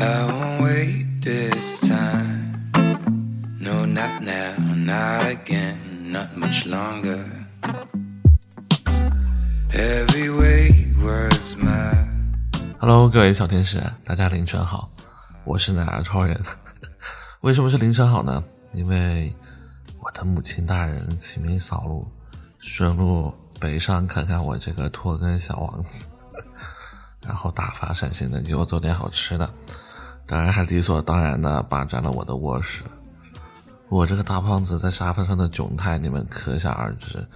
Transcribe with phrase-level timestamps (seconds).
[0.00, 2.70] I won't wait this time.
[3.60, 7.24] No, not now, not again, not much longer.
[9.72, 12.32] Every wayward's mine.
[12.78, 14.88] Hello，各位小天使，大家凌晨好，
[15.44, 16.40] 我是奶儿超人。
[17.40, 18.44] 为什么是凌晨好呢？
[18.72, 19.34] 因为
[19.98, 22.06] 我的母亲大人启明扫路，
[22.60, 26.06] 顺路北上看看我这个拖根小王子，
[27.26, 29.52] 然后大发善心的给我做点好吃的，
[30.28, 32.84] 当然还理所当然的霸占了我的卧室。
[33.88, 37.26] 我这个大胖子在沙发上的窘态，你们可想而知。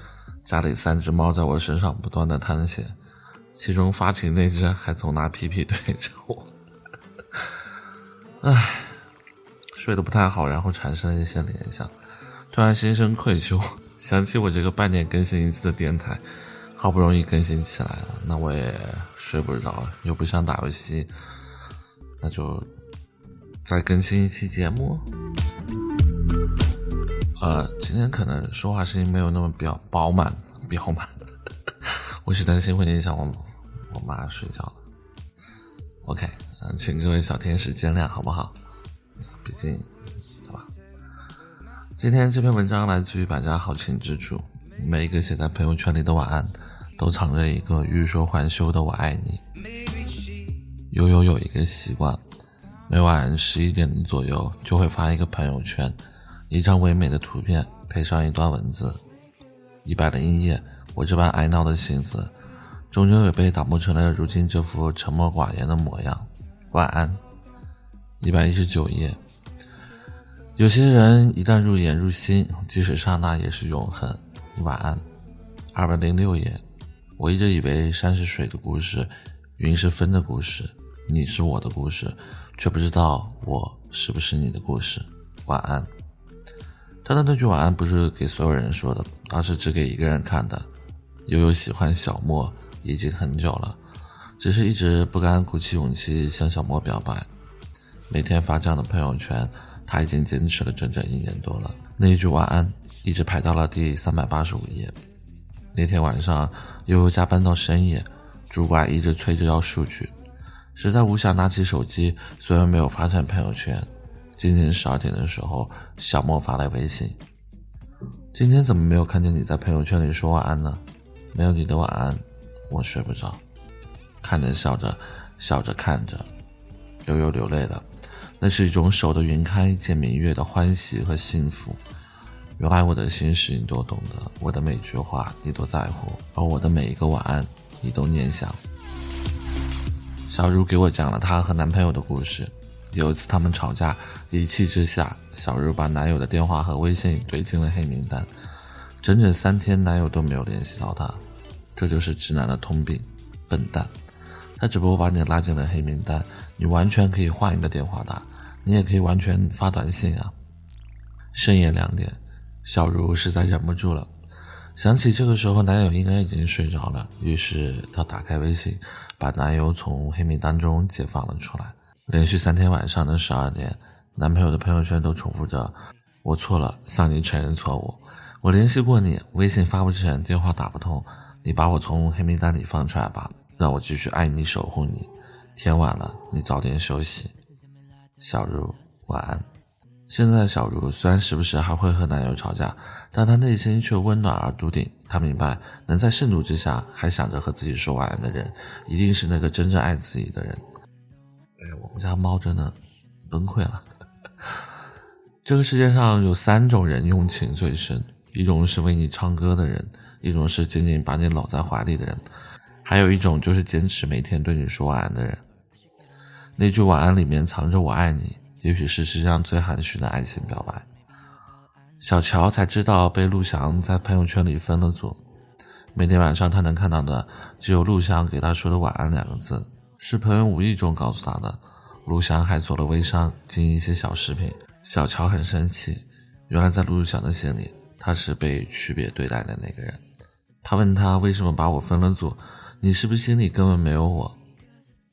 [0.45, 2.85] 家里三只猫在我身上不断的探险，
[3.55, 6.47] 其中发情那只还总拿屁屁对着我。
[8.43, 8.81] 唉，
[9.77, 11.91] 睡得不太好，然后产生了一些联想，
[12.51, 13.59] 突然心生愧疚，
[13.97, 16.21] 想起我这个半年更新一次的电台，
[16.77, 18.75] 好不容易更新起来了，那我也
[19.17, 21.07] 睡不着，又不想打游戏，
[22.21, 22.63] 那就
[23.65, 24.99] 再更新一期节目。
[27.41, 30.33] 呃，今天可能说话声音没有那么比较饱满，
[30.69, 31.09] 饱满，
[32.25, 33.33] 我是担心会影响我
[33.95, 34.73] 我妈睡觉了。
[36.07, 36.29] OK，
[36.63, 38.53] 嗯，请各位小天使见谅，好不好？
[39.45, 39.81] 毕竟，
[40.45, 40.65] 对吧？
[41.97, 44.41] 今天这篇文章来自于百家好情之主，
[44.79, 46.47] 每一个写在朋友圈里的晚安，
[46.99, 49.41] 都藏着一个欲说还休的我爱你。
[50.91, 52.17] 悠悠有一个习惯，
[52.93, 55.91] 每晚十一点左右就会发一个朋友圈。
[56.51, 58.95] 一张唯美的图片配上一段文字，
[59.87, 60.63] 一百零一页，
[60.95, 62.31] 我这般爱闹的性子，
[62.91, 66.27] 终究也被打磨成了如今这副沉默寡言的模样。
[66.73, 67.11] 晚安。
[68.19, 69.11] 一百一十九页，
[70.57, 74.15] 有些人一旦入眼入心，即使刹那也是永恒。
[74.59, 75.01] 晚安。
[75.73, 76.61] 二百零六页，
[77.17, 79.09] 我一直以为山是水的故事，
[79.57, 80.69] 云是风的故事，
[81.09, 82.15] 你是我的故事，
[82.63, 85.05] 却不知道我是不是你的故事。
[85.47, 85.85] 晚安。
[87.05, 90.65] 他的那句晚安不是给所有人说的，而是只给一个人看的。
[91.27, 92.53] 悠悠喜欢小莫
[92.85, 93.77] 已经很久了，
[94.39, 97.27] 只是一直不敢鼓起勇气向小莫表白。
[98.11, 99.51] 每天发这样的朋友圈，
[99.85, 101.75] 他已经坚持了整整一年多了。
[101.97, 102.73] 那一句晚安
[103.03, 104.89] 一直排到了第三百八十五页。
[105.75, 106.49] 那天晚上，
[106.87, 108.05] 悠悠加班到深夜，
[108.49, 110.09] 主管一直催着要数据，
[110.75, 113.81] 实在无暇拿起手机，虽然没有发成朋友圈。
[114.37, 117.15] 今天十二点的时候，小莫发来微信
[118.35, 120.77] ：“今天怎么没有看见你在朋友圈里说晚安呢？
[121.35, 122.19] 没有你的晚安，
[122.71, 123.37] 我睡不着。”
[124.23, 124.97] 看着笑着，
[125.39, 126.25] 笑着看着，
[127.07, 127.83] 悠悠流泪了。
[128.41, 131.77] 那是一种守得云开见明月的欢喜和幸福。
[132.59, 137.47] 原来我的心事你都懂得，我的每句话你都在乎，而我的每一个晚安
[137.81, 138.53] 你都念想。
[140.33, 142.51] 小茹给我讲了她和男朋友的故事。
[142.93, 143.95] 有一次，他们吵架，
[144.31, 148.27] 一气之下，小茹把男友的电话和微信怼进了黑名单，
[149.03, 151.13] 整整三天，男友都没有联系到她。
[151.77, 152.99] 这就是直男的通病，
[153.47, 153.87] 笨蛋。
[154.57, 156.25] 他只不过把你拉进了黑名单，
[156.57, 158.23] 你完全可以换一个电话打，
[158.65, 160.33] 你也可以完全发短信啊。
[161.35, 162.11] 深夜两点，
[162.65, 164.09] 小茹实在忍不住了，
[164.75, 168.79] 想起这个时候男友应该已经睡着了，于是她打开微信，
[169.19, 171.73] 把男友从黑名单中解放了出来。
[172.07, 173.77] 连续三天晚上的十二点，
[174.15, 175.73] 男朋友的朋友圈都重复着
[176.25, 177.95] ：“我错了，向你承认错误。
[178.41, 181.05] 我联系过你，微信发不成，电话打不通，
[181.45, 185.09] 你把我从黑名单里放出来吧，让我继续爱你，守护你。
[185.55, 187.31] 天晚了，你早点休息。”
[188.19, 188.75] 小茹，
[189.07, 189.52] 晚安。
[190.13, 192.77] 现在的小茹虽然时不时还会和男友吵架，
[193.11, 194.87] 但她内心却温暖而笃定。
[195.09, 198.53] 她明白，能在盛怒之下还想着和自己说晚安的人，
[198.87, 200.53] 一定是那个真正爱自己的人。
[201.61, 202.71] 哎我们家猫真的
[203.31, 203.83] 崩溃了。
[205.43, 208.05] 这个世界上有三种人用情最深：
[208.35, 209.83] 一种是为你唱歌的人，
[210.21, 212.15] 一种是紧紧把你搂在怀里的人，
[212.83, 215.39] 还有一种就是坚持每天对你说晚安的人。
[216.55, 220.85] 那句晚安里面藏着“我爱你”，也许是世界上最含蓄的爱情表白。
[222.01, 225.17] 小乔才知道被陆翔在朋友圈里分了组，
[225.95, 227.27] 每天晚上他能看到的
[227.61, 229.65] 只有陆翔给他说的“晚安”两个字。
[229.99, 231.57] 是朋友无意中告诉他的。
[232.07, 234.53] 陆翔还做了微商，经营一些小饰品。
[234.83, 236.05] 小乔很生气，
[236.49, 240.01] 原来在陆翔的心里，他是被区别对待的那个人。
[240.65, 242.37] 他问他为什么把我分了组，
[242.81, 244.37] 你是不是心里根本没有我？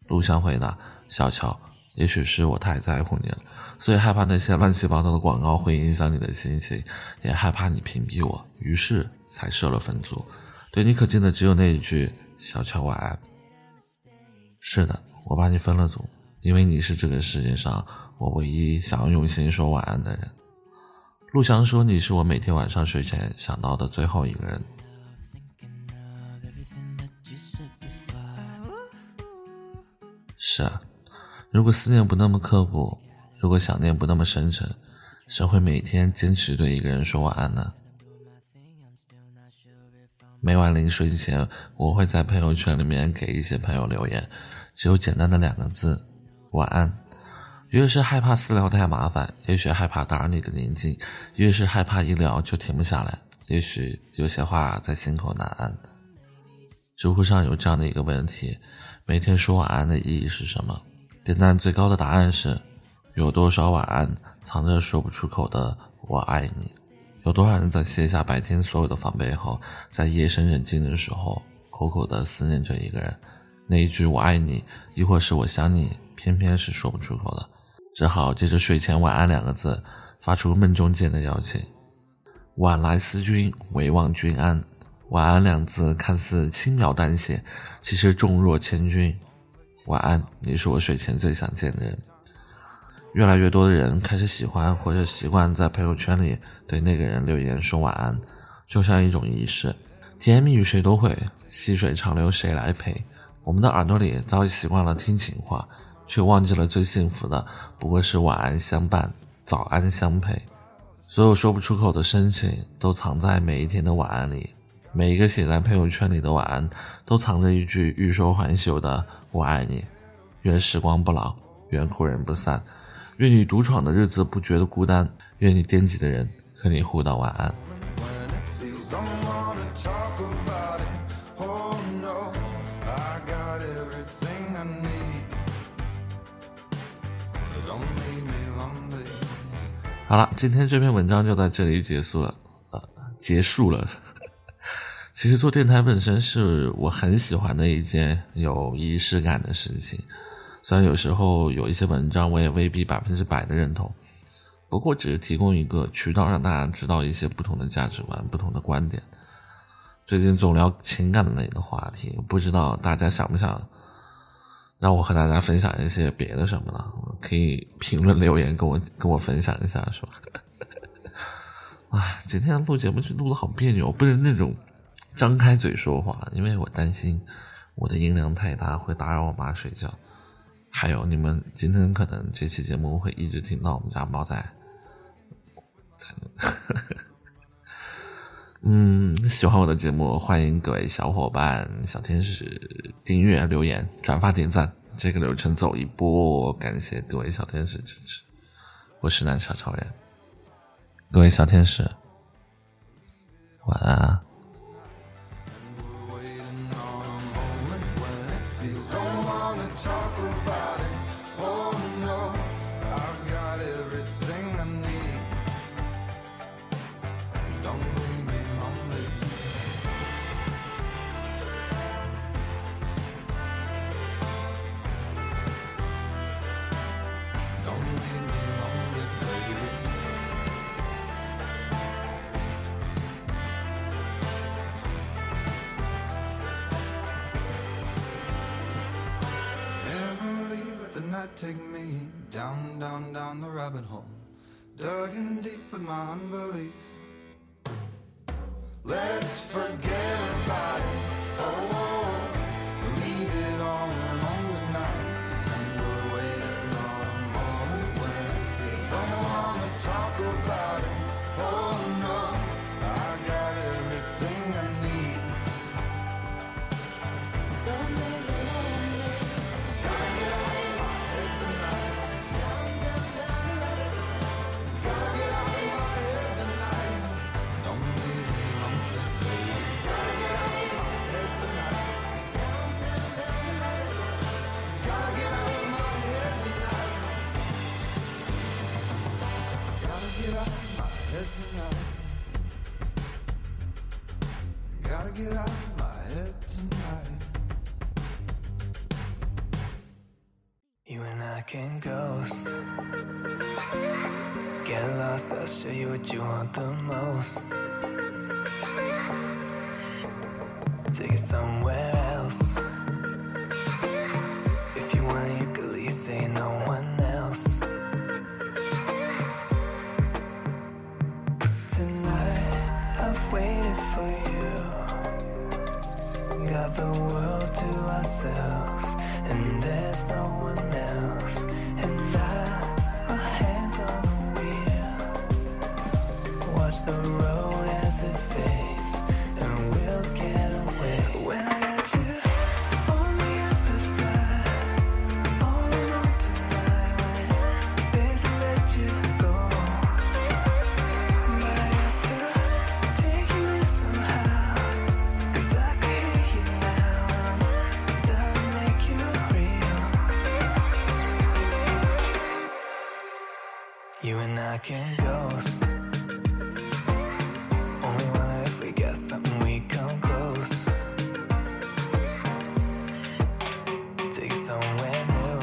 [0.08, 0.76] 陆翔回答：
[1.08, 1.56] 小乔，
[2.00, 3.38] 也许是我太在乎你了，
[3.78, 6.82] 所以害怕那些乱七八糟的广告会影响你的心情，
[7.22, 10.26] 也害怕你屏蔽我，于是才设了分组。
[10.72, 13.20] 对你可敬的只有那一句：小乔晚安。
[14.62, 16.08] 是的，我把你分了组，
[16.40, 17.86] 因为你是这个世界上
[18.18, 20.32] 我唯一想要用心说晚安的人。
[21.34, 24.64] 陆翔说你是我每天晚上睡前想到的最后一个人。
[30.38, 30.82] 是啊，
[31.52, 32.98] 如果思念不那么刻骨，
[33.40, 34.70] 如果想念不那么深沉，
[35.28, 37.74] 谁会每天坚持对一个人说晚安呢？
[40.42, 44.30] 每晚临睡前，我会在朋友圈里面给一些朋友留言，
[44.76, 46.06] 只有简单的两个字：
[46.52, 46.92] 晚安。
[47.70, 50.98] 越是害怕私聊太麻烦，也许害怕打扰你的宁静，
[51.36, 55.76] 越是害怕一聊就停不下来，也许有些话在心口难安。
[56.96, 58.58] 知乎上有这样的一个问题：
[59.06, 60.80] 每天说晚安的意义是什么？
[61.30, 62.60] 点赞最高的答案是：
[63.14, 65.78] 有多少晚安藏着说不出口的
[66.08, 66.74] 我爱你？
[67.24, 69.62] 有多少人在卸下白天所有的防备后，
[69.92, 71.40] 在夜深人静的时候，
[71.70, 73.16] 苦苦的思念着一个人？
[73.68, 74.66] 那一句“我爱你”，
[74.96, 77.48] 亦或是“我想你”，偏偏是说不出口的，
[77.94, 79.80] 只好借着睡前“晚安”两个字，
[80.22, 81.62] 发出梦中见的邀请。
[82.56, 84.64] 晚来思君，唯望君安。
[85.10, 87.44] 晚安两字看似轻描淡写，
[87.84, 89.16] 其实重若千钧。
[89.90, 91.98] 晚安，你是我睡前最想见的人。
[93.14, 96.38] 越来越多的人开始喜欢或者习惯在朋友圈里
[96.68, 98.16] 对那个人留言说晚安，
[98.68, 99.76] 就像一种仪式。
[100.20, 101.18] 甜言蜜语谁都会，
[101.50, 103.04] 细水长流谁来陪？
[103.44, 105.68] 我们的耳朵里早已习惯了听情话，
[106.08, 107.44] 却忘记了最幸福的
[107.80, 109.12] 不过是晚安相伴，
[109.44, 110.40] 早安相陪。
[111.08, 114.54] 所有说不出口的深情，都藏在每一天的晚安里。
[115.00, 116.70] 每一个写在朋友圈里的晚安，
[117.06, 119.86] 都藏着一句欲说还休的“我爱你”。
[120.44, 121.34] 愿时光不老，
[121.70, 122.62] 愿故人不散。
[123.16, 127.56] 愿你独闯的日子不觉得孤单，愿你惦记的人和你互道晚安。
[140.10, 142.36] 好了，今天这篇文章就在这里结束了，
[142.72, 142.84] 呃，
[143.18, 143.88] 结束了。
[145.20, 150.00] 其实做电台本身是我很喜欢的一件有仪式感的事情。
[150.64, 153.94] 虽然有时候有一些文章我也未必百分之百的认同，
[154.70, 159.04] 不过只是提供一个渠道，让大家知道一些不同的价值观、不同的观点。
[160.06, 163.62] 最近总聊情感类的话题，不知道大家想不想
[164.78, 166.82] 让我和大家分享一些别的什么呢？
[167.20, 170.12] 可以评论留言跟我跟我分享一下，是吧？
[172.00, 174.56] 哎，今天录节目就录的好别扭，不是那种
[175.20, 177.22] 张开嘴说话，因为我担心
[177.76, 179.94] 我的音量太大会打扰我妈睡觉。
[180.70, 184.38] 还有，你们今天可能这期节目会一直听到我们家猫在
[185.98, 186.08] 在。
[188.62, 192.46] 嗯，喜欢我的节目，欢迎各位小伙伴、小天使
[193.04, 196.54] 订阅、留言、转发、点赞，这个流程走一波。
[196.54, 198.22] 感谢各位小天使支持，
[199.02, 199.86] 我是南沙超人，
[201.12, 201.84] 各位小天使，
[203.66, 204.29] 晚安。
[241.28, 244.06] Take me down, down, down the rabbit hole.
[244.78, 246.72] Dug in deep with my unbelief.
[248.84, 250.86] Let's forget about it.
[251.40, 251.89] Oh
[305.60, 307.50] show you what you want the most.
[310.94, 312.62] Take it somewhere else.
[314.78, 317.60] If you want, you could leave, say no one else.
[321.76, 324.52] Tonight, I've waited for you.
[326.50, 331.46] Got the world to ourselves, and there's no one else.
[331.84, 332.19] And
[364.02, 365.64] You and I can ghost.
[367.84, 370.66] Only wonder if we got something we come close.
[374.10, 375.40] Take somewhere new.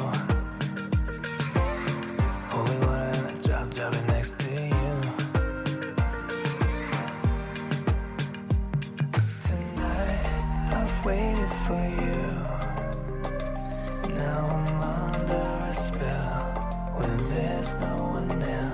[2.49, 5.01] Holy water and a drop, drop it next to you.
[9.47, 10.25] Tonight,
[10.73, 12.25] I've waited for you.
[14.15, 14.76] Now I'm
[17.67, 18.66] there's no one else.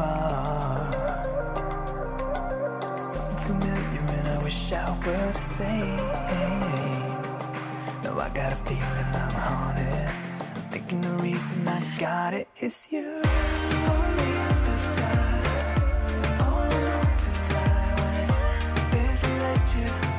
[0.00, 0.90] are.
[2.98, 5.96] Something familiar, and I wish I were the same.
[8.04, 10.10] No, I got a feeling I'm haunted.
[10.70, 13.22] Thinking the reason I got it is you.
[13.24, 14.18] On
[19.76, 20.09] you.